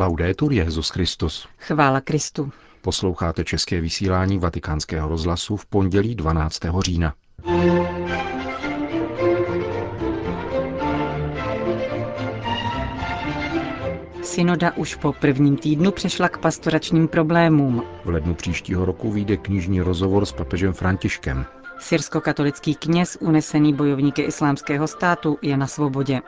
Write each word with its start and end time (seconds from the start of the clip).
Laudetur 0.00 0.52
Jezus 0.52 0.88
Christus. 0.88 1.48
Chvála 1.58 2.00
Kristu. 2.00 2.50
Posloucháte 2.82 3.44
české 3.44 3.80
vysílání 3.80 4.38
Vatikánského 4.38 5.08
rozhlasu 5.08 5.56
v 5.56 5.66
pondělí 5.66 6.14
12. 6.14 6.60
října. 6.80 7.14
Synoda 14.22 14.72
už 14.76 14.94
po 14.94 15.12
prvním 15.12 15.56
týdnu 15.56 15.90
přešla 15.90 16.28
k 16.28 16.38
pastoračním 16.38 17.08
problémům. 17.08 17.82
V 18.04 18.08
lednu 18.08 18.34
příštího 18.34 18.84
roku 18.84 19.10
vyjde 19.10 19.36
knižní 19.36 19.80
rozhovor 19.80 20.26
s 20.26 20.32
papežem 20.32 20.72
Františkem. 20.72 21.46
Syrsko-katolický 21.78 22.74
kněz, 22.74 23.16
unesený 23.20 23.74
bojovníky 23.74 24.22
islámského 24.22 24.86
státu, 24.86 25.38
je 25.42 25.56
na 25.56 25.66
svobodě. 25.66 26.20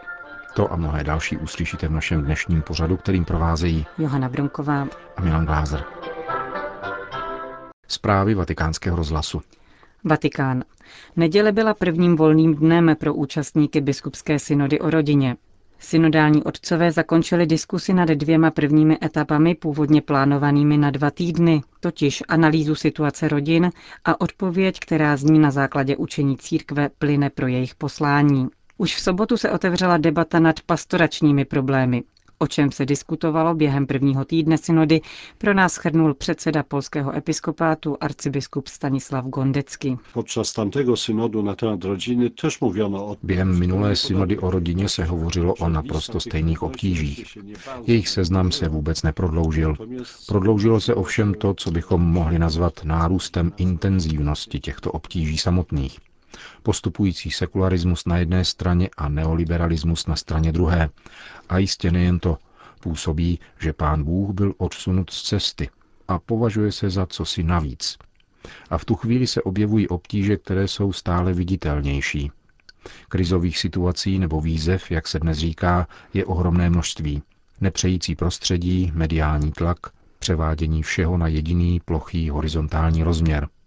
To 0.54 0.72
a 0.72 0.76
mnohé 0.76 1.04
další 1.04 1.36
uslyšíte 1.36 1.88
v 1.88 1.92
našem 1.92 2.22
dnešním 2.22 2.62
pořadu, 2.62 2.96
kterým 2.96 3.24
provázejí 3.24 3.86
Johana 3.98 4.28
Brunková 4.28 4.86
a 5.16 5.22
Milan 5.22 5.46
Glázer. 5.46 5.84
Zprávy 7.88 8.34
vatikánského 8.34 8.96
rozhlasu. 8.96 9.42
Vatikán. 10.04 10.64
Neděle 11.16 11.52
byla 11.52 11.74
prvním 11.74 12.16
volným 12.16 12.54
dnem 12.54 12.96
pro 13.00 13.14
účastníky 13.14 13.80
biskupské 13.80 14.38
synody 14.38 14.80
o 14.80 14.90
rodině. 14.90 15.36
Synodální 15.78 16.42
otcové 16.44 16.92
zakončili 16.92 17.46
diskusi 17.46 17.92
nad 17.92 18.08
dvěma 18.08 18.50
prvními 18.50 18.98
etapami 19.04 19.54
původně 19.54 20.02
plánovanými 20.02 20.76
na 20.76 20.90
dva 20.90 21.10
týdny, 21.10 21.62
totiž 21.80 22.22
analýzu 22.28 22.74
situace 22.74 23.28
rodin 23.28 23.70
a 24.04 24.20
odpověď, 24.20 24.80
která 24.80 25.16
zní 25.16 25.38
na 25.38 25.50
základě 25.50 25.96
učení 25.96 26.36
církve 26.36 26.88
plyne 26.98 27.30
pro 27.30 27.46
jejich 27.46 27.74
poslání. 27.74 28.48
Už 28.82 28.96
v 28.96 29.00
sobotu 29.00 29.36
se 29.36 29.50
otevřela 29.50 29.96
debata 29.96 30.40
nad 30.40 30.60
pastoračními 30.60 31.44
problémy. 31.44 32.02
O 32.38 32.46
čem 32.46 32.72
se 32.72 32.86
diskutovalo 32.86 33.54
během 33.54 33.86
prvního 33.86 34.24
týdne 34.24 34.58
synody, 34.58 35.00
pro 35.38 35.54
nás 35.54 35.72
schrnul 35.72 36.14
předseda 36.14 36.62
polského 36.62 37.16
episkopátu 37.16 37.96
arcibiskup 38.00 38.68
Stanislav 38.68 39.24
Gondecky. 39.24 39.98
synodu 40.94 41.42
na 41.42 41.54
temat 41.54 41.84
rodziny 41.84 42.30
też 42.30 42.60
mówiono 42.60 43.06
o... 43.06 43.16
Během 43.22 43.58
minulé 43.58 43.96
synody 43.96 44.38
o 44.38 44.50
rodině 44.50 44.88
se 44.88 45.04
hovořilo 45.04 45.54
o 45.54 45.68
naprosto 45.68 46.20
stejných 46.20 46.62
obtížích. 46.62 47.38
Jejich 47.86 48.08
seznam 48.08 48.52
se 48.52 48.68
vůbec 48.68 49.02
neprodloužil. 49.02 49.76
Prodloužilo 50.28 50.80
se 50.80 50.94
ovšem 50.94 51.34
to, 51.34 51.54
co 51.54 51.70
bychom 51.70 52.02
mohli 52.02 52.38
nazvat 52.38 52.84
nárůstem 52.84 53.52
intenzivnosti 53.56 54.60
těchto 54.60 54.92
obtíží 54.92 55.38
samotných 55.38 55.98
postupující 56.62 57.30
sekularismus 57.30 58.04
na 58.04 58.18
jedné 58.18 58.44
straně 58.44 58.88
a 58.96 59.08
neoliberalismus 59.08 60.06
na 60.06 60.16
straně 60.16 60.52
druhé. 60.52 60.90
A 61.48 61.58
jistě 61.58 61.90
nejen 61.92 62.18
to. 62.18 62.38
Působí, 62.80 63.38
že 63.58 63.72
pán 63.72 64.04
Bůh 64.04 64.34
byl 64.34 64.54
odsunut 64.58 65.10
z 65.10 65.22
cesty 65.22 65.70
a 66.08 66.18
považuje 66.18 66.72
se 66.72 66.90
za 66.90 67.06
cosi 67.06 67.42
navíc. 67.42 67.98
A 68.70 68.78
v 68.78 68.84
tu 68.84 68.94
chvíli 68.94 69.26
se 69.26 69.42
objevují 69.42 69.88
obtíže, 69.88 70.36
které 70.36 70.68
jsou 70.68 70.92
stále 70.92 71.32
viditelnější. 71.32 72.30
Krizových 73.08 73.58
situací 73.58 74.18
nebo 74.18 74.40
výzev, 74.40 74.90
jak 74.90 75.08
se 75.08 75.18
dnes 75.18 75.38
říká, 75.38 75.86
je 76.14 76.24
ohromné 76.24 76.70
množství. 76.70 77.22
Nepřející 77.60 78.14
prostředí, 78.16 78.92
mediální 78.94 79.52
tlak, 79.52 79.78
převádění 80.18 80.82
všeho 80.82 81.18
na 81.18 81.26
jediný 81.28 81.80
plochý 81.84 82.30
horizontální 82.30 83.02
rozměr– 83.02 83.48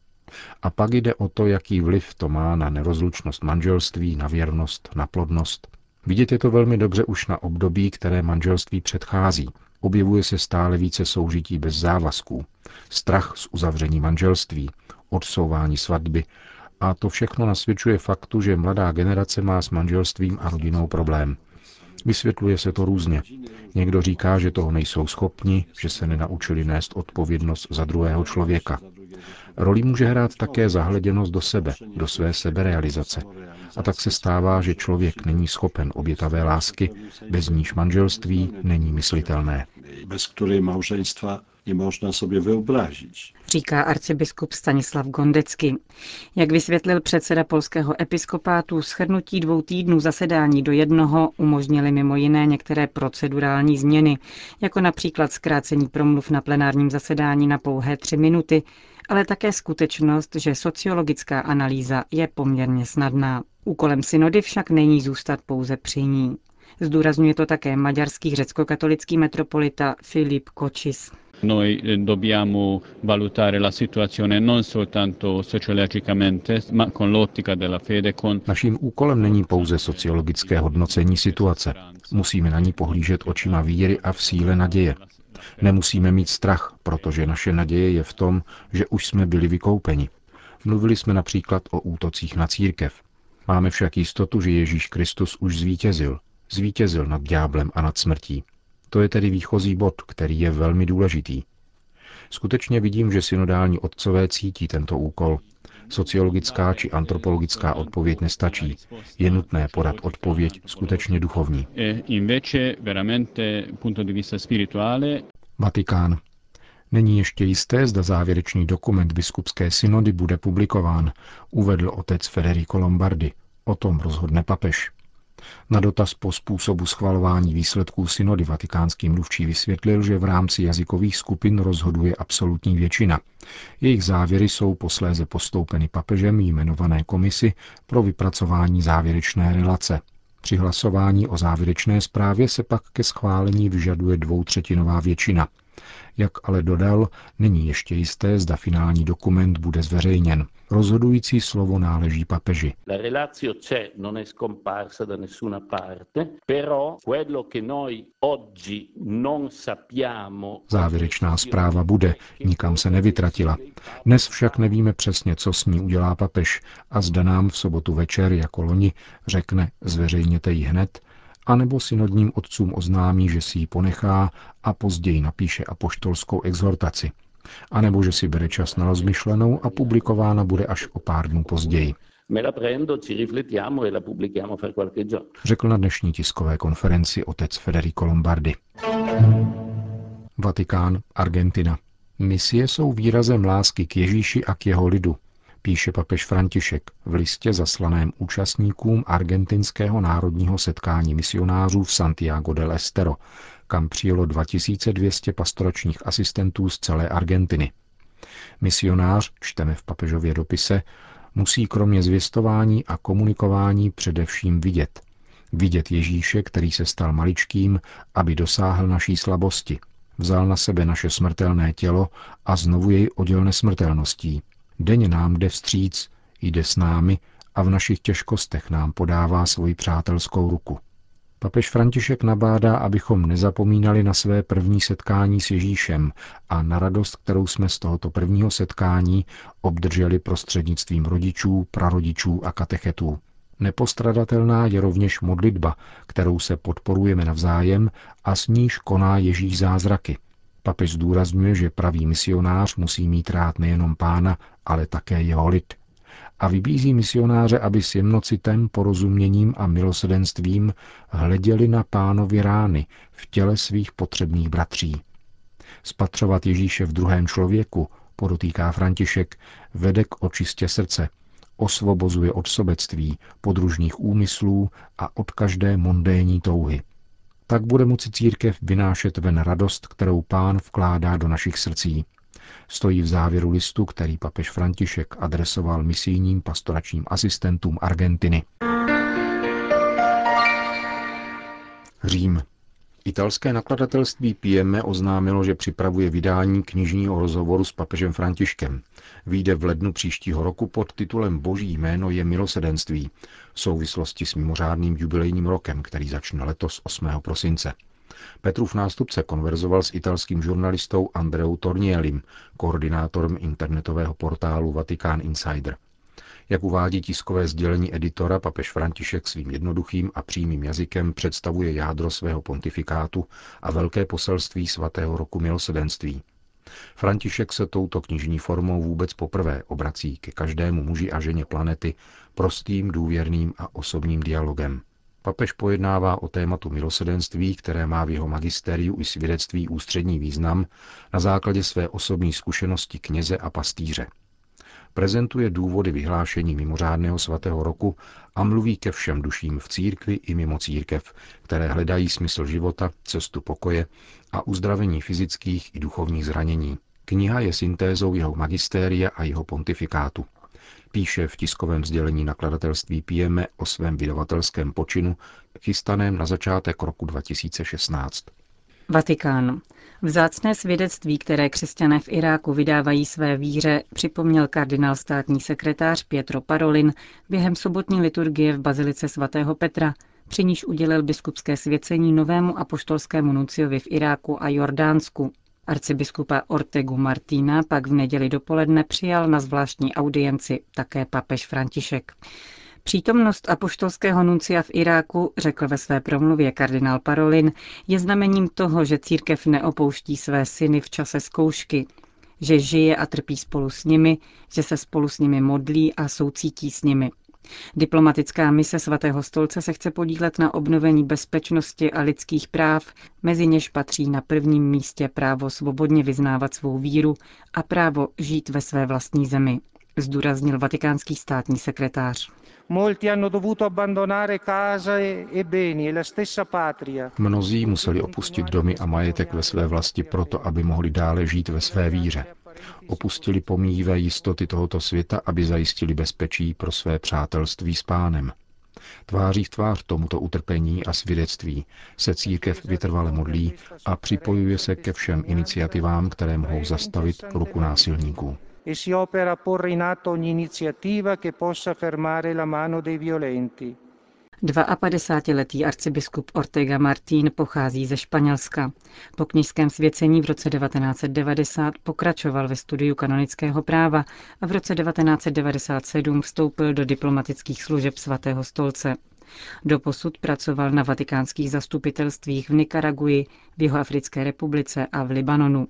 a 0.62 0.70
pak 0.70 0.94
jde 0.94 1.16
o 1.16 1.30
to, 1.30 1.48
jaký 1.48 1.82
vliv 1.82 2.14
to 2.14 2.30
má 2.30 2.56
na 2.56 2.70
nerozlučnost 2.70 3.44
manželství, 3.44 4.16
na 4.16 4.28
věrnost, 4.28 4.90
na 4.96 5.08
plodnost. 5.08 5.68
Vidět 6.06 6.32
je 6.32 6.40
to 6.40 6.52
velmi 6.52 6.78
dobře 6.78 7.04
už 7.04 7.28
na 7.28 7.44
období, 7.44 7.92
které 7.92 8.22
manželství 8.22 8.82
předchází. 8.82 9.50
Objevuje 9.82 10.24
se 10.24 10.38
stále 10.38 10.78
více 10.78 11.06
soužití 11.06 11.60
bez 11.60 11.76
závazků, 11.76 12.46
strach 12.90 13.34
z 13.36 13.48
uzavření 13.52 14.00
manželství, 14.00 14.70
odsouvání 15.10 15.78
svatby 15.78 16.24
a 16.80 16.94
to 16.94 17.10
všechno 17.10 17.46
nasvědčuje 17.46 17.98
faktu, 17.98 18.42
že 18.42 18.56
mladá 18.56 18.92
generace 18.92 19.42
má 19.42 19.62
s 19.62 19.70
manželstvím 19.70 20.38
a 20.42 20.50
rodinou 20.50 20.88
problém. 20.88 21.38
Vysvětluje 22.06 22.58
se 22.58 22.72
to 22.72 22.86
různě. 22.86 23.24
Někdo 23.76 24.02
říká, 24.02 24.40
že 24.40 24.52
toho 24.52 24.72
nejsou 24.72 25.08
schopni, 25.08 25.66
že 25.80 25.90
se 25.90 26.08
nenaučili 26.08 26.64
nést 26.64 26.92
odpovědnost 26.96 27.68
za 27.70 27.86
druhého 27.86 28.24
člověka. 28.24 28.80
Roli 29.58 29.84
může 29.84 30.06
hrát 30.06 30.36
také 30.36 30.70
zahleděnost 30.70 31.32
do 31.32 31.42
sebe, 31.42 31.74
do 31.96 32.08
své 32.08 32.34
seberealizace. 32.34 33.22
A 33.76 33.84
tak 33.84 34.02
se 34.02 34.12
stává, 34.12 34.62
že 34.62 34.76
člověk 34.76 35.26
není 35.26 35.48
schopen 35.48 35.92
obětavé 35.96 36.44
lásky, 36.44 36.90
bez 37.30 37.50
níž 37.50 37.74
manželství 37.74 38.54
není 38.64 38.92
myslitelné. 38.92 39.68
Bez 40.06 40.28
které 40.28 40.62
małżeństwa 40.62 41.42
nie 41.68 41.74
można 41.74 42.12
sobie 42.12 42.42
wyobrazić. 42.42 43.34
Říká 43.50 43.82
arcibiskup 43.82 44.54
Stanislav 44.54 45.08
Gondecky. 45.08 45.76
Jak 46.36 46.52
vysvětlil 46.52 47.02
předseda 47.02 47.44
polského 47.44 48.02
episkopátu, 48.02 48.82
shrnutí 48.82 49.40
dvou 49.40 49.62
týdnů 49.62 50.00
zasedání 50.00 50.62
do 50.64 50.72
jednoho 50.72 51.30
umožnili 51.38 51.92
mimo 51.92 52.16
jiné 52.16 52.46
některé 52.46 52.88
procedurální 52.88 53.78
změny, 53.78 54.18
jako 54.62 54.82
například 54.82 55.32
zkrácení 55.32 55.88
promluv 55.88 56.30
na 56.30 56.42
plenárním 56.42 56.90
zasedání 56.92 57.48
na 57.48 57.58
pouhé 57.58 57.98
tři 57.98 58.18
minuty, 58.18 58.64
ale 59.10 59.26
také 59.26 59.45
skutečnost, 59.52 60.36
že 60.36 60.56
sociologická 60.56 61.40
analýza 61.40 62.04
je 62.12 62.28
poměrně 62.34 62.86
snadná. 62.86 63.44
Úkolem 63.66 64.04
synody 64.04 64.42
však 64.42 64.70
není 64.70 65.02
zůstat 65.02 65.40
pouze 65.46 65.78
při 65.78 66.02
ní. 66.04 66.36
Zdůrazňuje 66.80 67.36
to 67.36 67.46
také 67.46 67.76
maďarský 67.76 68.36
řecko-katolický 68.36 69.18
metropolita 69.18 69.96
Filip 70.04 70.50
Kočis. 70.50 71.12
Noi 71.44 71.82
eh, 71.84 71.98
dobbiamo 71.98 72.82
valutare 73.02 73.60
la 73.60 73.72
situazione 73.72 74.40
non 74.40 74.64
soltanto 74.64 75.42
sociologicamente, 75.42 76.62
ma 76.72 76.90
con 76.92 77.12
l'ottica 77.12 77.56
della 77.56 77.80
fede. 77.80 78.14
Con... 78.14 78.42
Naším 78.48 78.78
úkolem 78.82 79.22
není 79.22 79.44
pouze 79.44 79.80
sociologické 79.80 80.60
hodnocení 80.60 81.18
situace. 81.18 81.74
Musíme 82.12 82.50
na 82.50 82.60
ní 82.60 82.74
pohlížet 82.74 83.22
očima 83.26 83.62
víry 83.62 84.00
a 84.00 84.12
v 84.14 84.22
síle 84.22 84.56
naděje. 84.56 84.96
Nemusíme 85.62 86.12
mít 86.12 86.30
strach, 86.30 86.76
protože 86.84 87.26
naše 87.28 87.54
naděje 87.54 87.92
je 87.92 88.04
v 88.04 88.14
tom, 88.14 88.44
že 88.74 88.88
už 88.88 89.06
jsme 89.08 89.26
byli 89.26 89.48
vykoupeni. 89.48 90.10
Mluvili 90.66 90.96
jsme 90.96 91.14
například 91.14 91.64
o 91.72 91.80
útocích 91.80 92.36
na 92.36 92.48
církev. 92.48 93.02
Máme 93.48 93.70
však 93.70 93.98
jistotu, 93.98 94.42
že 94.42 94.52
Ježíš 94.52 94.88
Kristus 94.88 95.38
už 95.40 95.58
zvítězil. 95.60 96.20
Zvítězil 96.52 97.06
nad 97.06 97.22
dňáblem 97.22 97.72
a 97.74 97.82
nad 97.82 97.98
smrtí. 97.98 98.44
To 98.90 99.02
je 99.02 99.10
tedy 99.10 99.30
výchozí 99.30 99.76
bod, 99.76 100.02
který 100.02 100.40
je 100.40 100.52
velmi 100.52 100.86
důležitý. 100.86 101.44
Skutečně 102.30 102.80
vidím, 102.80 103.12
že 103.12 103.22
synodální 103.22 103.80
otcové 103.80 104.28
cítí 104.28 104.68
tento 104.68 104.98
úkol. 104.98 105.40
Sociologická 105.90 106.74
či 106.74 106.92
antropologická 106.92 107.74
odpověď 107.74 108.22
nestačí. 108.22 108.76
Je 109.20 109.32
nutné 109.32 109.68
podat 109.74 109.96
odpověď 110.02 110.62
skutečně 110.66 111.20
duchovní. 111.20 111.68
E 111.78 112.02
Vatikán. 115.60 116.18
Není 116.92 117.18
ještě 117.18 117.46
jisté, 117.46 117.88
zda 117.88 118.04
závěrečný 118.04 118.66
dokument 118.66 119.12
biskupské 119.14 119.72
synody 119.72 120.12
bude 120.12 120.38
publikován, 120.38 121.12
uvedl 121.52 121.90
otec 121.90 122.28
Federico 122.28 122.80
Lombardi. 122.80 123.32
O 123.66 123.76
tom 123.76 124.00
rozhodne 124.00 124.44
papež. 124.44 124.92
Na 125.70 125.80
dotaz 125.80 126.14
po 126.14 126.32
způsobu 126.32 126.86
schvalování 126.86 127.54
výsledků 127.54 128.08
synody 128.08 128.44
vatikánský 128.44 129.10
mluvčí 129.10 129.46
vysvětlil, 129.46 130.02
že 130.02 130.18
v 130.18 130.24
rámci 130.24 130.64
jazykových 130.64 131.18
skupin 131.18 131.60
rozhoduje 131.60 132.16
absolutní 132.16 132.76
většina. 132.78 133.20
Jejich 133.82 134.04
závěry 134.04 134.50
jsou 134.50 134.76
posléze 134.76 135.26
postoupeny 135.26 135.88
papežem 135.88 136.40
jmenované 136.40 137.04
komisi 137.04 137.54
pro 137.88 138.04
vypracování 138.04 138.82
závěrečné 138.82 139.54
relace. 139.54 140.02
Při 140.42 140.56
hlasování 140.58 141.28
o 141.28 141.38
závěrečné 141.38 142.02
zprávě 142.02 142.50
se 142.50 142.64
pak 142.64 142.82
ke 142.94 143.04
schválení 143.04 143.70
vyžaduje 143.70 144.18
dvoutřetinová 144.18 145.00
většina. 145.00 145.48
Jak 146.18 146.32
ale 146.44 146.64
dodal, 146.64 147.10
není 147.40 147.68
ještě 147.68 147.96
jisté, 147.96 148.40
zda 148.40 148.56
finální 148.56 149.06
dokument 149.06 149.58
bude 149.58 149.84
zveřejněn. 149.84 150.46
Rozhodující 150.72 151.42
slovo 151.42 151.80
náleží 151.80 152.26
papeži. 152.26 152.74
Závěrečná 160.70 161.38
zpráva 161.38 161.84
bude, 161.84 162.16
nikam 162.46 162.78
se 162.78 162.90
nevytratila. 162.90 163.58
Dnes 164.06 164.28
však 164.28 164.58
nevíme 164.58 164.94
přesně, 164.94 165.36
co 165.36 165.54
s 165.54 165.66
ní 165.66 165.82
udělá 165.82 166.16
papež 166.16 166.62
a 166.92 167.02
zda 167.02 167.24
nám 167.24 167.50
v 167.50 167.58
sobotu 167.58 167.94
večer 167.94 168.34
jako 168.34 168.62
loni 168.62 168.94
řekne 169.28 169.72
zveřejněte 169.82 170.52
ji 170.52 170.64
hned, 170.64 171.00
anebo 171.46 171.80
synodním 171.80 172.32
otcům 172.36 172.74
oznámí, 172.76 173.30
že 173.30 173.42
si 173.42 173.60
ji 173.60 173.68
ponechá 173.68 174.32
a 174.64 174.74
později 174.74 175.22
napíše 175.22 175.64
apoštolskou 175.64 176.42
exhortaci, 176.42 177.12
anebo 177.72 178.04
že 178.04 178.12
si 178.12 178.28
bere 178.28 178.50
čas 178.50 178.76
na 178.76 178.86
rozmyšlenou 178.86 179.66
a 179.66 179.70
publikována 179.70 180.44
bude 180.44 180.66
až 180.66 180.88
o 180.94 181.00
pár 181.00 181.30
dnů 181.30 181.44
později. 181.44 181.94
E 181.94 182.16
Řekl 185.46 185.68
na 185.68 185.78
dnešní 185.78 186.12
tiskové 186.12 186.58
konferenci 186.58 187.24
otec 187.26 187.58
Federico 187.58 188.06
Lombardi. 188.06 188.56
Vatikán, 190.38 191.00
Argentina. 191.16 191.78
Misie 192.20 192.68
jsou 192.68 192.94
výrazem 192.94 193.46
lásky 193.46 193.88
k 193.88 193.98
Ježíši 193.98 194.46
a 194.46 194.56
k 194.56 194.66
jeho 194.66 194.88
lidu, 194.88 195.16
píše 195.62 195.92
papež 195.92 196.26
František 196.26 196.92
v 197.06 197.14
listě 197.14 197.54
zaslaném 197.54 198.12
účastníkům 198.18 199.04
argentinského 199.08 200.02
národního 200.02 200.58
setkání 200.58 201.16
misionářů 201.16 201.84
v 201.84 201.94
Santiago 201.94 202.54
del 202.54 202.72
Estero, 202.72 203.16
kam 203.68 203.90
přijelo 203.90 204.26
2200 204.26 205.34
pastoračních 205.34 206.08
asistentů 206.08 206.70
z 206.70 206.80
celé 206.80 207.10
Argentiny. 207.10 207.72
Misionář, 208.62 209.32
čteme 209.42 209.76
v 209.76 209.84
papežově 209.84 210.34
dopise, 210.34 210.82
musí 211.36 211.68
kromě 211.68 212.04
zvěstování 212.04 212.86
a 212.86 212.98
komunikování 212.98 213.92
především 213.92 214.62
vidět. 214.62 215.02
Vidět 215.54 215.92
Ježíše, 215.92 216.44
který 216.44 216.72
se 216.72 216.86
stal 216.86 217.14
maličkým, 217.14 217.82
aby 218.16 218.36
dosáhl 218.36 218.88
naší 218.88 219.18
slabosti. 219.18 219.80
Vzal 220.18 220.48
na 220.48 220.56
sebe 220.56 220.86
naše 220.86 221.10
smrtelné 221.10 221.74
tělo 221.74 222.10
a 222.46 222.56
znovu 222.56 222.92
jej 222.92 223.10
oděl 223.16 223.44
nesmrtelností. 223.44 224.42
Denně 224.80 225.08
nám 225.08 225.34
jde 225.34 225.50
vstříc, 225.50 226.10
jde 226.42 226.64
s 226.64 226.76
námi 226.76 227.20
a 227.56 227.64
v 227.64 227.70
našich 227.70 228.00
těžkostech 228.00 228.70
nám 228.70 228.92
podává 228.92 229.46
svoji 229.46 229.76
přátelskou 229.76 230.50
ruku. 230.50 230.80
Papež 231.46 231.70
František 231.70 232.24
nabádá, 232.24 232.78
abychom 232.78 233.26
nezapomínali 233.26 234.04
na 234.04 234.14
své 234.14 234.44
první 234.44 234.82
setkání 234.82 235.42
s 235.42 235.52
Ježíšem 235.52 236.12
a 236.50 236.64
na 236.64 236.80
radost, 236.80 237.16
kterou 237.16 237.48
jsme 237.48 237.70
z 237.70 237.80
tohoto 237.80 238.10
prvního 238.10 238.52
setkání 238.52 239.26
obdrželi 239.62 240.20
prostřednictvím 240.20 241.06
rodičů, 241.06 241.68
prarodičů 241.72 242.46
a 242.46 242.52
katechetů. 242.52 243.20
Nepostradatelná 243.60 244.66
je 244.66 244.82
rovněž 244.82 245.22
modlitba, 245.22 245.76
kterou 246.08 246.40
se 246.40 246.58
podporujeme 246.58 247.26
navzájem 247.26 247.92
a 248.24 248.36
s 248.36 248.48
níž 248.48 248.78
koná 248.78 249.18
Ježíš 249.18 249.58
zázraky. 249.58 250.18
Papež 250.64 250.92
zdůrazňuje, 250.92 251.56
že 251.56 251.70
pravý 251.70 252.06
misionář 252.06 252.76
musí 252.76 253.08
mít 253.08 253.30
rád 253.30 253.60
nejenom 253.60 253.96
pána, 253.96 254.38
ale 254.66 254.88
také 254.88 255.22
jeho 255.22 255.48
lid– 255.48 255.74
a 256.40 256.48
vybízí 256.48 256.94
misionáře, 256.94 257.60
aby 257.60 257.82
s 257.82 257.96
jemnocitem, 257.96 258.70
porozuměním 258.70 259.54
a 259.58 259.68
milosedenstvím 259.68 260.74
hleděli 261.10 261.68
na 261.68 261.84
pánovi 261.84 262.42
rány 262.42 262.88
v 263.12 263.28
těle 263.30 263.58
svých 263.58 263.92
potřebných 263.92 264.50
bratří. 264.50 265.02
Spatřovat 265.84 266.46
Ježíše 266.46 266.86
v 266.86 266.94
druhém 266.94 267.28
člověku, 267.28 267.88
podotýká 268.16 268.72
František, 268.72 269.36
vede 269.74 270.04
k 270.04 270.24
očistě 270.24 270.68
srdce, 270.68 271.10
osvobozuje 271.58 272.32
od 272.32 272.48
sobectví, 272.48 273.18
podružných 273.42 274.00
úmyslů 274.00 274.70
a 274.98 275.18
od 275.18 275.32
každé 275.32 275.78
mondénní 275.78 276.42
touhy. 276.42 276.82
Tak 277.48 277.66
bude 277.66 277.86
moci 277.86 278.12
církev 278.12 278.58
vynášet 278.62 279.18
ven 279.18 279.38
radost, 279.38 279.88
kterou 279.88 280.22
pán 280.22 280.58
vkládá 280.58 281.18
do 281.18 281.28
našich 281.28 281.58
srdcí 281.58 282.06
stojí 282.68 283.02
v 283.02 283.08
závěru 283.08 283.52
listu, 283.52 283.86
který 283.86 284.18
papež 284.18 284.50
František 284.52 285.16
adresoval 285.20 285.84
misijním 285.84 286.42
pastoračním 286.42 287.04
asistentům 287.08 287.78
Argentiny. 287.82 288.44
Řím. 292.04 292.42
Italské 293.08 293.54
nakladatelství 293.54 294.34
Pieme 294.34 294.84
oznámilo, 294.84 295.44
že 295.44 295.56
připravuje 295.56 296.10
vydání 296.10 296.64
knižního 296.64 297.20
rozhovoru 297.20 297.64
s 297.64 297.72
papežem 297.72 298.14
Františkem. 298.14 298.82
Výjde 299.26 299.56
v 299.56 299.64
lednu 299.64 299.94
příštího 299.94 300.44
roku 300.44 300.68
pod 300.68 300.94
titulem 300.94 301.40
Boží 301.40 301.78
jméno 301.78 302.10
je 302.10 302.24
milosedenství 302.24 303.10
v 303.54 303.60
souvislosti 303.60 304.26
s 304.26 304.36
mimořádným 304.36 304.98
jubilejním 304.98 305.46
rokem, 305.46 305.84
který 305.84 306.10
začne 306.10 306.44
letos 306.44 306.82
8. 306.84 307.08
prosince. 307.22 307.74
Petrův 308.42 308.76
nástupce 308.76 309.24
konverzoval 309.24 309.84
s 309.84 309.94
italským 309.94 310.42
žurnalistou 310.42 311.10
Andreou 311.14 311.58
Tornielim, 311.58 312.22
koordinátorem 312.58 313.38
internetového 313.40 314.14
portálu 314.14 314.72
Vatikán 314.72 315.22
Insider. 315.22 315.78
Jak 316.50 316.64
uvádí 316.64 317.02
tiskové 317.02 317.48
sdělení 317.48 317.96
editora, 317.96 318.40
papež 318.40 318.72
František 318.72 319.28
svým 319.28 319.52
jednoduchým 319.52 320.12
a 320.16 320.22
přímým 320.22 320.64
jazykem 320.64 321.14
představuje 321.14 321.74
jádro 321.74 322.12
svého 322.12 322.42
pontifikátu 322.42 323.28
a 323.62 323.72
velké 323.72 324.06
poselství 324.06 324.68
svatého 324.68 325.18
roku 325.18 325.40
milosedenství. 325.40 326.22
František 326.96 327.54
se 327.54 327.68
touto 327.68 328.02
knižní 328.02 328.40
formou 328.40 328.82
vůbec 328.82 329.14
poprvé 329.14 329.64
obrací 329.68 330.18
ke 330.18 330.32
každému 330.32 330.84
muži 330.84 331.12
a 331.12 331.20
ženě 331.20 331.46
planety 331.46 331.96
prostým, 332.36 332.92
důvěrným 332.92 333.54
a 333.58 333.76
osobním 333.76 334.20
dialogem. 334.20 334.82
Papež 335.26 335.52
pojednává 335.52 336.24
o 336.24 336.28
tématu 336.28 336.70
milosedenství, 336.70 337.56
které 337.56 337.88
má 337.88 338.06
v 338.06 338.10
jeho 338.10 338.28
magistériu 338.28 339.00
i 339.00 339.06
svědectví 339.06 339.68
ústřední 339.68 340.20
význam 340.20 340.66
na 341.14 341.20
základě 341.20 341.64
své 341.64 341.90
osobní 341.90 342.34
zkušenosti 342.34 343.00
kněze 343.00 343.38
a 343.38 343.50
pastýře. 343.50 344.08
Prezentuje 344.94 345.50
důvody 345.50 345.92
vyhlášení 345.92 346.56
mimořádného 346.56 347.20
svatého 347.20 347.64
roku 347.64 347.96
a 348.36 348.44
mluví 348.44 348.78
ke 348.78 348.92
všem 348.92 349.22
duším 349.22 349.60
v 349.60 349.68
církvi 349.68 350.14
i 350.14 350.36
mimo 350.36 350.60
církev, 350.60 351.14
které 351.42 351.68
hledají 351.68 352.10
smysl 352.10 352.46
života, 352.46 352.92
cestu 353.04 353.42
pokoje 353.42 353.86
a 354.32 354.48
uzdravení 354.48 355.02
fyzických 355.02 355.76
i 355.76 355.80
duchovních 355.80 356.26
zranění. 356.26 356.78
Kniha 357.06 357.40
je 357.40 357.54
syntézou 357.54 358.14
jeho 358.14 358.36
magistéria 358.36 359.10
a 359.16 359.24
jeho 359.24 359.44
pontifikátu 359.44 360.26
píše 360.92 361.28
v 361.28 361.36
tiskovém 361.36 361.84
sdělení 361.84 362.26
nakladatelství 362.26 363.02
Pijeme 363.02 363.48
o 363.58 363.66
svém 363.66 363.98
vydavatelském 363.98 364.74
počinu, 364.74 365.18
chystaném 365.62 366.18
na 366.18 366.26
začátek 366.26 366.84
roku 366.84 367.06
2016. 367.06 368.26
Vatikán. 368.90 369.62
Vzácné 370.02 370.56
svědectví, 370.56 371.18
které 371.18 371.50
křesťané 371.50 372.00
v 372.00 372.10
Iráku 372.10 372.54
vydávají 372.54 373.06
své 373.06 373.38
víře, 373.38 373.84
připomněl 373.94 374.48
kardinál 374.48 374.96
státní 374.96 375.42
sekretář 375.42 376.04
Pietro 376.04 376.42
Parolin 376.42 376.94
během 377.30 377.56
sobotní 377.56 378.02
liturgie 378.02 378.58
v 378.58 378.62
Bazilice 378.62 379.08
svatého 379.08 379.56
Petra, 379.56 379.94
při 380.28 380.44
níž 380.44 380.66
udělil 380.66 381.04
biskupské 381.04 381.58
svěcení 381.58 382.14
novému 382.14 382.60
apoštolskému 382.60 383.34
nuciovi 383.34 383.80
v 383.80 383.88
Iráku 383.90 384.44
a 384.44 384.50
Jordánsku, 384.50 385.32
Arcibiskupa 385.68 386.42
Ortegu 386.48 386.98
Martina 386.98 387.64
pak 387.64 387.88
v 387.88 387.94
neděli 387.94 388.30
dopoledne 388.30 388.84
přijal 388.84 389.28
na 389.28 389.40
zvláštní 389.40 389.94
audienci 389.96 390.64
také 390.76 391.06
papež 391.06 391.46
František. 391.48 392.12
Přítomnost 392.84 393.50
apoštolského 393.50 394.24
nuncia 394.24 394.62
v 394.62 394.70
Iráku, 394.74 395.34
řekl 395.38 395.68
ve 395.68 395.78
své 395.78 396.00
promluvě 396.02 396.52
kardinál 396.52 397.00
Parolin, 397.00 397.52
je 397.88 398.00
znamením 398.00 398.48
toho, 398.48 398.86
že 398.86 399.00
církev 399.00 399.46
neopouští 399.46 400.18
své 400.18 400.46
syny 400.46 400.82
v 400.82 400.90
čase 400.90 401.20
zkoušky, 401.20 401.88
že 402.42 402.60
žije 402.60 402.96
a 402.96 403.06
trpí 403.06 403.38
spolu 403.38 403.70
s 403.70 403.84
nimi, 403.86 404.18
že 404.54 404.64
se 404.64 404.78
spolu 404.78 405.08
s 405.10 405.20
nimi 405.20 405.42
modlí 405.42 405.94
a 405.96 406.08
soucítí 406.08 406.72
s 406.72 406.84
nimi. 406.84 407.12
Diplomatická 407.76 408.52
mise 408.52 408.80
svatého 408.80 409.24
stolce 409.24 409.62
se 409.62 409.74
chce 409.74 409.92
podílet 409.92 410.40
na 410.40 410.54
obnovení 410.54 411.04
bezpečnosti 411.04 411.92
a 411.92 412.02
lidských 412.02 412.48
práv, 412.48 412.94
mezi 413.24 413.48
něž 413.48 413.70
patří 413.70 414.10
na 414.10 414.22
prvním 414.22 414.70
místě 414.70 415.08
právo 415.08 415.50
svobodně 415.50 416.04
vyznávat 416.04 416.54
svou 416.54 416.78
víru 416.78 417.14
a 417.54 417.64
právo 417.64 418.08
žít 418.18 418.50
ve 418.50 418.62
své 418.62 418.86
vlastní 418.86 419.26
zemi, 419.26 419.60
zdůraznil 419.98 420.60
vatikánský 420.60 421.16
státní 421.16 421.58
sekretář. 421.58 422.32
Mnozí 427.18 427.66
museli 427.66 428.02
opustit 428.02 428.46
domy 428.46 428.76
a 428.78 428.86
majetek 428.86 429.34
ve 429.34 429.44
své 429.44 429.68
vlasti 429.68 430.04
proto, 430.04 430.48
aby 430.48 430.64
mohli 430.64 430.90
dále 430.90 431.28
žít 431.28 431.50
ve 431.50 431.62
své 431.62 431.90
víře. 431.90 432.26
Opustili 432.88 433.42
pomíjivé 433.42 434.00
jistoty 434.00 434.48
tohoto 434.48 434.80
světa, 434.82 435.22
aby 435.26 435.46
zajistili 435.46 435.94
bezpečí 435.94 436.54
pro 436.54 436.72
své 436.72 437.00
přátelství 437.00 437.76
s 437.76 437.84
pánem. 437.84 438.32
Tváří 439.06 439.44
v 439.44 439.50
tvář 439.50 439.84
tomuto 439.86 440.20
utrpení 440.20 440.86
a 440.86 440.94
svědectví 440.94 441.66
se 441.98 442.16
církev 442.16 442.66
vytrvale 442.66 443.12
modlí 443.12 443.54
a 443.86 443.96
připojuje 443.96 444.58
se 444.58 444.76
ke 444.76 444.94
všem 444.94 445.24
iniciativám, 445.26 446.10
které 446.10 446.38
mohou 446.38 446.64
zastavit 446.66 447.16
ruku 447.34 447.60
násilníků. 447.60 448.38
E 448.68 448.76
si 448.76 448.96
opera 448.96 449.36
porre 449.36 449.70
in 449.70 449.84
atto 449.84 450.12
ogni 450.12 450.30
iniziativa 450.30 451.16
che 451.18 451.32
possa 451.32 451.74
fermare 451.74 452.34
la 452.34 452.46
mano 452.46 452.82
dei 452.82 452.98
violenti. 452.98 453.76
52-letý 454.44 455.66
arcibiskup 455.66 456.32
Ortega 456.34 456.78
Martín 456.78 457.32
pochází 457.36 457.86
ze 457.86 457.98
Španělska. 457.98 458.72
Po 459.18 459.26
knižském 459.26 459.70
svěcení 459.70 460.22
v 460.22 460.26
roce 460.26 460.50
1990 460.50 461.74
pokračoval 461.84 462.48
ve 462.48 462.56
studiu 462.56 462.96
kanonického 462.96 463.62
práva 463.64 464.06
a 464.42 464.48
v 464.48 464.52
roce 464.52 464.76
1997 464.76 466.22
vstoupil 466.22 466.74
do 466.74 466.86
diplomatických 466.86 467.64
služeb 467.64 467.98
svatého 467.98 468.44
stolce. 468.44 468.96
Doposud 469.66 470.18
pracoval 470.18 470.72
na 470.72 470.84
vatikánských 470.84 471.52
zastupitelstvích 471.52 472.50
v 472.50 472.54
Nikaraguji, 472.54 473.26
v 473.58 473.62
Jihoafrické 473.62 474.24
republice 474.24 474.88
a 474.92 475.04
v 475.04 475.12
Libanonu. 475.12 475.68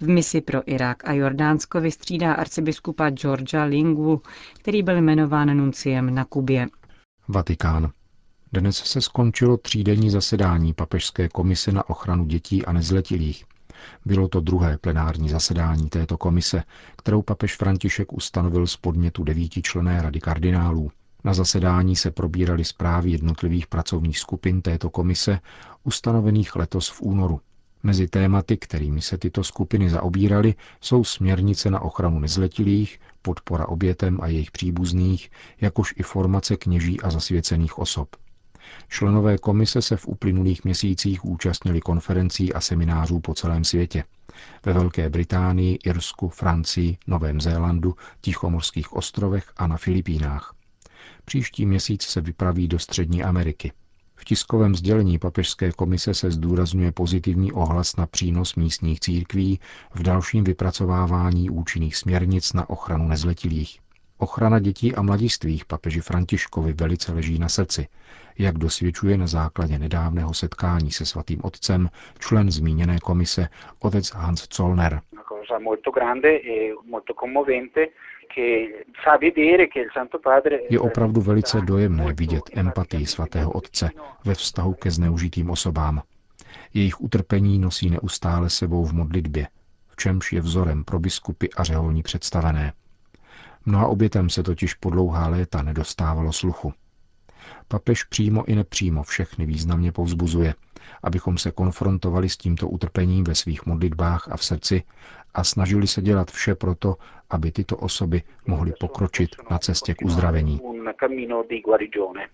V 0.00 0.08
misi 0.08 0.40
pro 0.40 0.62
Irák 0.70 1.08
a 1.08 1.12
Jordánsko 1.12 1.80
vystřídá 1.80 2.32
arcibiskupa 2.34 3.10
Georgia 3.10 3.64
Lingu, 3.64 4.22
který 4.58 4.82
byl 4.82 4.96
jmenován 4.96 5.56
nunciem 5.56 6.14
na 6.14 6.24
Kubě. 6.24 6.66
Vatikán. 7.32 7.90
Dnes 8.52 8.76
se 8.76 9.00
skončilo 9.00 9.56
třídenní 9.56 10.10
zasedání 10.10 10.74
Papežské 10.74 11.28
komise 11.28 11.72
na 11.72 11.90
ochranu 11.90 12.24
dětí 12.24 12.64
a 12.64 12.72
nezletilých. 12.72 13.44
Bylo 14.04 14.28
to 14.28 14.40
druhé 14.40 14.78
plenární 14.78 15.28
zasedání 15.28 15.88
této 15.88 16.18
komise, 16.18 16.62
kterou 16.96 17.22
papež 17.22 17.56
František 17.56 18.12
ustanovil 18.12 18.66
z 18.66 18.76
podnětu 18.76 19.24
devítičlené 19.24 20.02
rady 20.02 20.20
kardinálů. 20.20 20.90
Na 21.24 21.34
zasedání 21.34 21.96
se 21.96 22.10
probíraly 22.10 22.64
zprávy 22.64 23.10
jednotlivých 23.10 23.66
pracovních 23.66 24.18
skupin 24.18 24.62
této 24.62 24.90
komise, 24.90 25.38
ustanovených 25.84 26.56
letos 26.56 26.88
v 26.90 27.02
únoru. 27.02 27.40
Mezi 27.82 28.08
tématy, 28.08 28.56
kterými 28.56 29.00
se 29.00 29.18
tyto 29.18 29.44
skupiny 29.44 29.90
zaobíraly, 29.90 30.54
jsou 30.80 31.04
směrnice 31.04 31.70
na 31.70 31.80
ochranu 31.80 32.18
nezletilých, 32.18 33.00
podpora 33.22 33.68
obětem 33.68 34.18
a 34.22 34.26
jejich 34.26 34.50
příbuzných, 34.50 35.30
jakož 35.60 35.94
i 35.96 36.02
formace 36.02 36.56
kněží 36.56 37.00
a 37.00 37.10
zasvěcených 37.10 37.78
osob. 37.78 38.16
Členové 38.88 39.38
komise 39.38 39.82
se 39.82 39.96
v 39.96 40.06
uplynulých 40.06 40.64
měsících 40.64 41.24
účastnili 41.24 41.80
konferencí 41.80 42.52
a 42.52 42.60
seminářů 42.60 43.20
po 43.20 43.34
celém 43.34 43.64
světě. 43.64 44.04
Ve 44.66 44.72
Velké 44.72 45.10
Británii, 45.10 45.78
Irsku, 45.84 46.28
Francii, 46.28 46.98
Novém 47.06 47.40
Zélandu, 47.40 47.94
Tichomorských 48.20 48.92
ostrovech 48.92 49.52
a 49.56 49.66
na 49.66 49.76
Filipínách. 49.76 50.54
Příští 51.24 51.66
měsíc 51.66 52.02
se 52.02 52.20
vypraví 52.20 52.68
do 52.68 52.78
Střední 52.78 53.22
Ameriky. 53.22 53.72
V 54.22 54.24
tiskovém 54.24 54.74
sdělení 54.74 55.18
papežské 55.18 55.72
komise 55.72 56.14
se 56.14 56.30
zdůrazňuje 56.30 56.92
pozitivní 56.92 57.52
ohlas 57.52 57.96
na 57.96 58.06
přínos 58.06 58.54
místních 58.54 59.00
církví 59.00 59.60
v 59.94 60.02
dalším 60.02 60.44
vypracovávání 60.44 61.50
účinných 61.50 61.96
směrnic 61.96 62.52
na 62.52 62.70
ochranu 62.70 63.08
nezletilých. 63.08 63.80
Ochrana 64.18 64.58
dětí 64.58 64.94
a 64.94 65.02
mladistvých 65.02 65.64
papeži 65.64 66.00
Františkovi 66.00 66.72
velice 66.72 67.12
leží 67.12 67.38
na 67.38 67.48
srdci, 67.48 67.88
jak 68.38 68.58
dosvědčuje 68.58 69.18
na 69.18 69.26
základě 69.26 69.78
nedávného 69.78 70.34
setkání 70.34 70.90
se 70.92 71.06
svatým 71.06 71.40
otcem 71.42 71.90
člen 72.18 72.50
zmíněné 72.50 72.98
komise 72.98 73.48
otec 73.78 74.10
Hans 74.10 74.48
Zollner. 74.56 75.00
Je 80.70 80.80
opravdu 80.80 81.20
velice 81.20 81.60
dojemné 81.60 82.12
vidět 82.12 82.42
empatii 82.56 83.06
svatého 83.06 83.52
otce 83.52 83.90
ve 84.24 84.34
vztahu 84.34 84.74
ke 84.74 84.90
zneužitým 84.90 85.50
osobám. 85.50 86.02
Jejich 86.74 87.00
utrpení 87.00 87.58
nosí 87.58 87.90
neustále 87.90 88.50
sebou 88.50 88.84
v 88.84 88.92
modlitbě, 88.92 89.46
v 89.88 89.96
čemž 89.96 90.32
je 90.32 90.40
vzorem 90.40 90.84
pro 90.84 90.98
biskupy 90.98 91.48
a 91.56 91.64
řeholní 91.64 92.02
představené. 92.02 92.72
Mnoha 93.66 93.86
obětem 93.86 94.30
se 94.30 94.42
totiž 94.42 94.74
po 94.74 94.90
dlouhá 94.90 95.28
léta 95.28 95.62
nedostávalo 95.62 96.32
sluchu. 96.32 96.72
Papež 97.68 98.04
přímo 98.04 98.44
i 98.44 98.54
nepřímo 98.54 99.02
všechny 99.02 99.46
významně 99.46 99.92
povzbuzuje, 99.92 100.54
abychom 101.02 101.38
se 101.38 101.50
konfrontovali 101.50 102.28
s 102.28 102.36
tímto 102.36 102.68
utrpením 102.68 103.24
ve 103.24 103.34
svých 103.34 103.66
modlitbách 103.66 104.28
a 104.30 104.36
v 104.36 104.44
srdci 104.44 104.82
a 105.34 105.44
snažili 105.44 105.86
se 105.86 106.02
dělat 106.02 106.30
vše 106.30 106.54
proto, 106.54 106.96
aby 107.30 107.52
tyto 107.52 107.76
osoby 107.76 108.22
mohly 108.46 108.72
pokročit 108.80 109.30
na 109.50 109.58
cestě 109.58 109.94
k 109.94 110.02
uzdravení. 110.04 110.60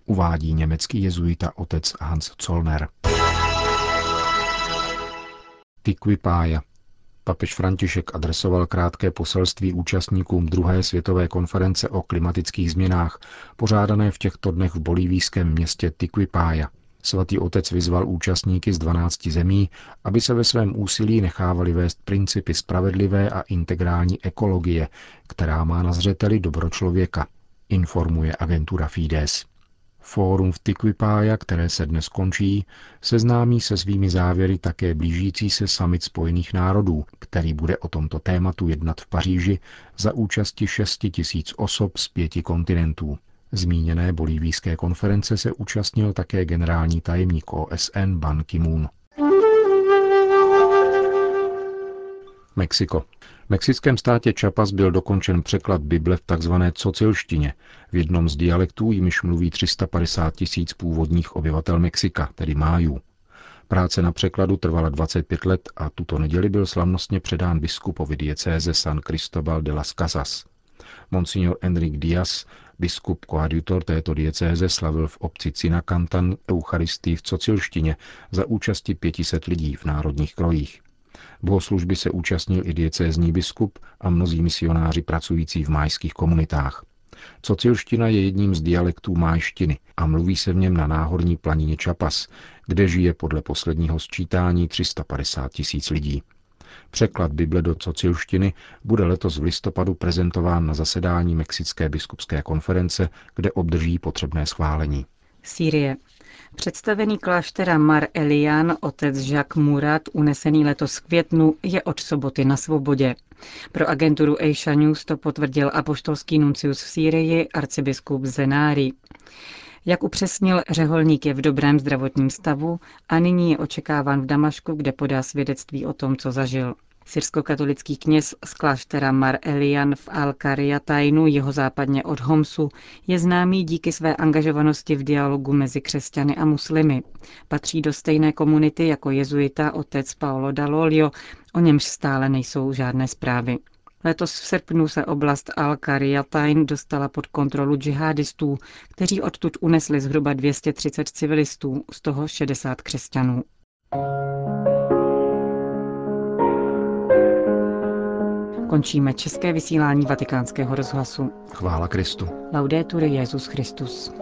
Uvádí 0.07 0.55
německý 0.55 1.03
jezuita 1.03 1.53
otec 1.57 1.93
Hans 2.01 2.33
Zollner. 2.43 2.89
Tikvi 5.83 6.17
Pája, 6.17 6.61
Papež 7.29 7.55
František 7.55 8.15
adresoval 8.15 8.67
krátké 8.67 9.11
poselství 9.11 9.73
účastníkům 9.73 10.47
druhé 10.47 10.83
světové 10.83 11.29
konference 11.29 11.89
o 11.89 12.03
klimatických 12.03 12.73
změnách, 12.73 13.21
pořádané 13.57 14.11
v 14.11 14.19
těchto 14.19 14.51
dnech 14.51 14.75
v 14.75 14.81
bolivijském 14.81 15.53
městě 15.53 15.93
Tiquipaya. 15.97 16.69
Svatý 17.03 17.39
otec 17.39 17.71
vyzval 17.71 18.09
účastníky 18.09 18.73
z 18.73 18.79
12 18.79 19.27
zemí, 19.27 19.71
aby 20.05 20.21
se 20.21 20.35
ve 20.35 20.45
svém 20.45 20.81
úsilí 20.81 21.21
nechávali 21.21 21.73
vést 21.73 21.99
principy 22.05 22.55
spravedlivé 22.55 23.31
a 23.31 23.41
integrální 23.41 24.25
ekologie, 24.25 24.89
která 25.29 25.65
má 25.65 25.83
na 25.83 25.93
zřeteli 25.93 26.41
dobro 26.41 26.71
člověka, 26.71 27.27
informuje 27.69 28.37
agentura 28.39 28.89
Fides. 28.89 29.45
Fórum 30.01 30.53
v 30.53 30.59
Tikvipája, 30.59 31.37
které 31.37 31.69
se 31.69 31.87
dnes 31.87 32.09
končí, 32.09 32.67
seznámí 33.03 33.61
se 33.61 33.77
svými 33.77 34.11
závěry 34.11 34.59
také 34.59 34.95
blížící 34.95 35.51
se 35.51 35.69
summit 35.69 36.03
Spojených 36.03 36.53
národů, 36.53 37.05
který 37.19 37.55
bude 37.55 37.79
o 37.79 37.89
tomto 37.89 38.19
tématu 38.19 38.69
jednat 38.69 39.01
v 39.01 39.07
Paříži 39.07 39.59
za 39.99 40.13
účasti 40.13 40.67
6 40.67 40.99
tisíc 41.13 41.55
osob 41.57 41.97
z 41.97 42.09
pěti 42.09 42.43
kontinentů. 42.43 43.19
Zmíněné 43.53 44.13
bolívijské 44.13 44.77
konference 44.77 45.37
se 45.37 45.53
účastnil 45.53 46.13
také 46.13 46.45
generální 46.45 47.01
tajemník 47.01 47.53
OSN 47.53 48.15
Ban 48.15 48.45
Ki-moon. 48.45 48.89
Mexiko. 52.57 53.01
V 53.47 53.51
mexickém 53.51 53.97
státě 53.97 54.33
Chiapas 54.33 54.71
byl 54.71 54.91
dokončen 54.91 55.43
překlad 55.43 55.83
Bible 55.83 56.17
v 56.17 56.23
tzv. 56.37 56.53
cocilštině, 56.73 57.55
v 57.93 57.97
jednom 57.97 58.29
z 58.29 58.37
dialektů, 58.37 58.93
jimiž 58.93 59.23
mluví 59.23 59.51
350 59.51 60.35
tisíc 60.35 60.73
původních 60.73 61.37
obyvatel 61.37 61.79
Mexika, 61.79 62.29
tedy 62.35 62.55
májů. 62.55 63.01
Práce 63.69 64.03
na 64.03 64.13
překladu 64.13 64.57
trvala 64.57 64.89
25 64.89 65.45
let 65.45 65.69
a 65.77 65.91
tuto 65.91 66.19
neděli 66.19 66.49
byl 66.49 66.67
slavnostně 66.67 67.21
předán 67.21 67.61
biskupovi 67.61 68.17
diecéze 68.17 68.75
San 68.75 69.01
Cristobal 69.01 69.63
de 69.63 69.73
las 69.73 69.95
Casas. 69.99 70.45
Monsignor 71.11 71.57
Enrique 71.61 71.99
Díaz, 71.99 72.47
biskup 72.79 73.25
koadjutor 73.25 73.85
této 73.85 74.15
diecéze, 74.15 74.69
slavil 74.69 75.09
v 75.09 75.17
obci 75.17 75.53
Cinacantan 75.53 76.37
eucharistii 76.51 77.17
v 77.17 77.23
cocilštině 77.23 77.97
za 78.31 78.47
účasti 78.47 78.95
500 78.95 79.45
lidí 79.45 79.75
v 79.75 79.85
národních 79.85 80.35
krojích. 80.35 80.81
Bohoslužby 81.43 81.97
se 81.97 82.11
účastnil 82.11 82.63
i 82.67 82.75
diecézní 82.75 83.33
biskup 83.33 83.79
a 84.01 84.11
mnozí 84.11 84.43
misionáři 84.43 85.03
pracující 85.03 85.65
v 85.65 85.69
májských 85.69 86.13
komunitách. 86.13 86.85
Cocilština 87.43 88.09
je 88.09 88.25
jedním 88.25 88.55
z 88.55 88.61
dialektů 88.61 89.15
májštiny 89.15 89.79
a 89.97 90.07
mluví 90.07 90.37
se 90.37 90.53
v 90.53 90.57
něm 90.57 90.75
na 90.75 90.87
náhorní 90.87 91.37
planině 91.37 91.77
Čapas, 91.77 92.29
kde 92.67 92.89
žije 92.89 93.15
podle 93.15 93.43
posledního 93.43 93.99
sčítání 93.99 94.69
350 94.69 95.53
tisíc 95.53 95.91
lidí. 95.91 96.23
Překlad 96.91 97.33
Bible 97.33 97.63
do 97.63 97.75
cocilštiny 97.75 98.53
bude 98.85 99.05
letos 99.05 99.39
v 99.39 99.43
listopadu 99.43 99.95
prezentován 99.95 100.67
na 100.67 100.75
zasedání 100.75 101.35
Mexické 101.35 101.89
biskupské 101.89 102.43
konference, 102.43 103.09
kde 103.37 103.53
obdrží 103.53 103.99
potřebné 103.99 104.47
schválení. 104.47 105.07
Sýrie. 105.43 105.97
Představený 106.55 107.19
kláštera 107.19 107.79
Mar 107.79 108.07
Elian, 108.15 108.77
otec 108.81 109.17
Jacques 109.19 109.65
Murat, 109.65 110.03
unesený 110.13 110.65
letos 110.65 110.97
v 110.97 111.01
květnu, 111.01 111.55
je 111.63 111.83
od 111.83 112.01
soboty 112.01 112.45
na 112.45 112.57
svobodě. 112.57 113.15
Pro 113.73 113.89
agenturu 113.89 114.43
Asia 114.43 114.75
News 114.75 115.05
to 115.05 115.17
potvrdil 115.17 115.71
apoštolský 115.75 116.39
nuncius 116.39 116.83
v 116.83 116.89
Sýrii, 116.89 117.49
arcibiskup 117.49 118.25
Zenári. 118.25 118.93
Jak 119.89 120.03
upřesnil, 120.03 120.63
řeholník 120.71 121.27
je 121.27 121.35
v 121.35 121.41
dobrém 121.41 121.81
zdravotním 121.81 122.31
stavu 122.31 122.81
a 123.09 123.19
nyní 123.19 123.51
je 123.51 123.59
očekáván 123.59 124.21
v 124.21 124.27
Damašku, 124.27 124.75
kde 124.75 124.93
podá 124.93 125.23
svědectví 125.23 125.87
o 125.87 125.93
tom, 125.93 126.17
co 126.17 126.33
zažil. 126.33 126.75
Syrskokatolický 127.07 127.97
kněz 127.97 128.35
z 128.45 128.55
kláštera 128.55 129.13
Mar 129.13 129.39
Elian 129.43 129.95
v 129.95 130.09
al 130.13 130.33
Kariatajnu, 130.33 131.27
jeho 131.27 131.53
západně 131.53 132.03
od 132.03 132.21
Homsu, 132.21 132.69
je 133.07 133.19
známý 133.19 133.65
díky 133.65 133.93
své 133.93 134.17
angažovanosti 134.17 134.97
v 134.97 135.05
dialogu 135.05 135.53
mezi 135.53 135.81
křesťany 135.81 136.37
a 136.37 136.45
muslimy. 136.45 137.03
Patří 137.49 137.83
do 137.83 137.93
stejné 137.93 138.33
komunity 138.33 138.87
jako 138.87 139.11
jezuita 139.11 139.73
otec 139.75 140.15
Paolo 140.15 140.53
Dall'Olio, 140.53 141.11
o 141.55 141.61
němž 141.61 141.85
stále 141.85 142.29
nejsou 142.29 142.73
žádné 142.73 143.09
zprávy. 143.09 143.59
Letos 144.05 144.33
v 144.33 144.47
srpnu 144.47 144.89
se 144.89 145.05
oblast 145.05 145.51
Al-Kariatain 145.57 146.67
dostala 146.67 147.09
pod 147.09 147.27
kontrolu 147.27 147.77
džihadistů, 147.77 148.59
kteří 148.91 149.23
odtud 149.23 149.57
unesli 149.61 150.01
zhruba 150.01 150.33
230 150.33 151.09
civilistů, 151.09 151.85
z 151.93 152.01
toho 152.01 152.29
60 152.29 152.83
křesťanů. 152.83 153.43
Končíme 158.71 159.13
české 159.13 159.53
vysílání 159.53 160.07
vatikánského 160.07 160.75
rozhlasu. 160.75 161.33
Chvála 161.55 161.89
Kristu. 161.89 162.29
Laudetur 162.55 163.03
Jezus 163.03 163.47
Christus. 163.47 164.13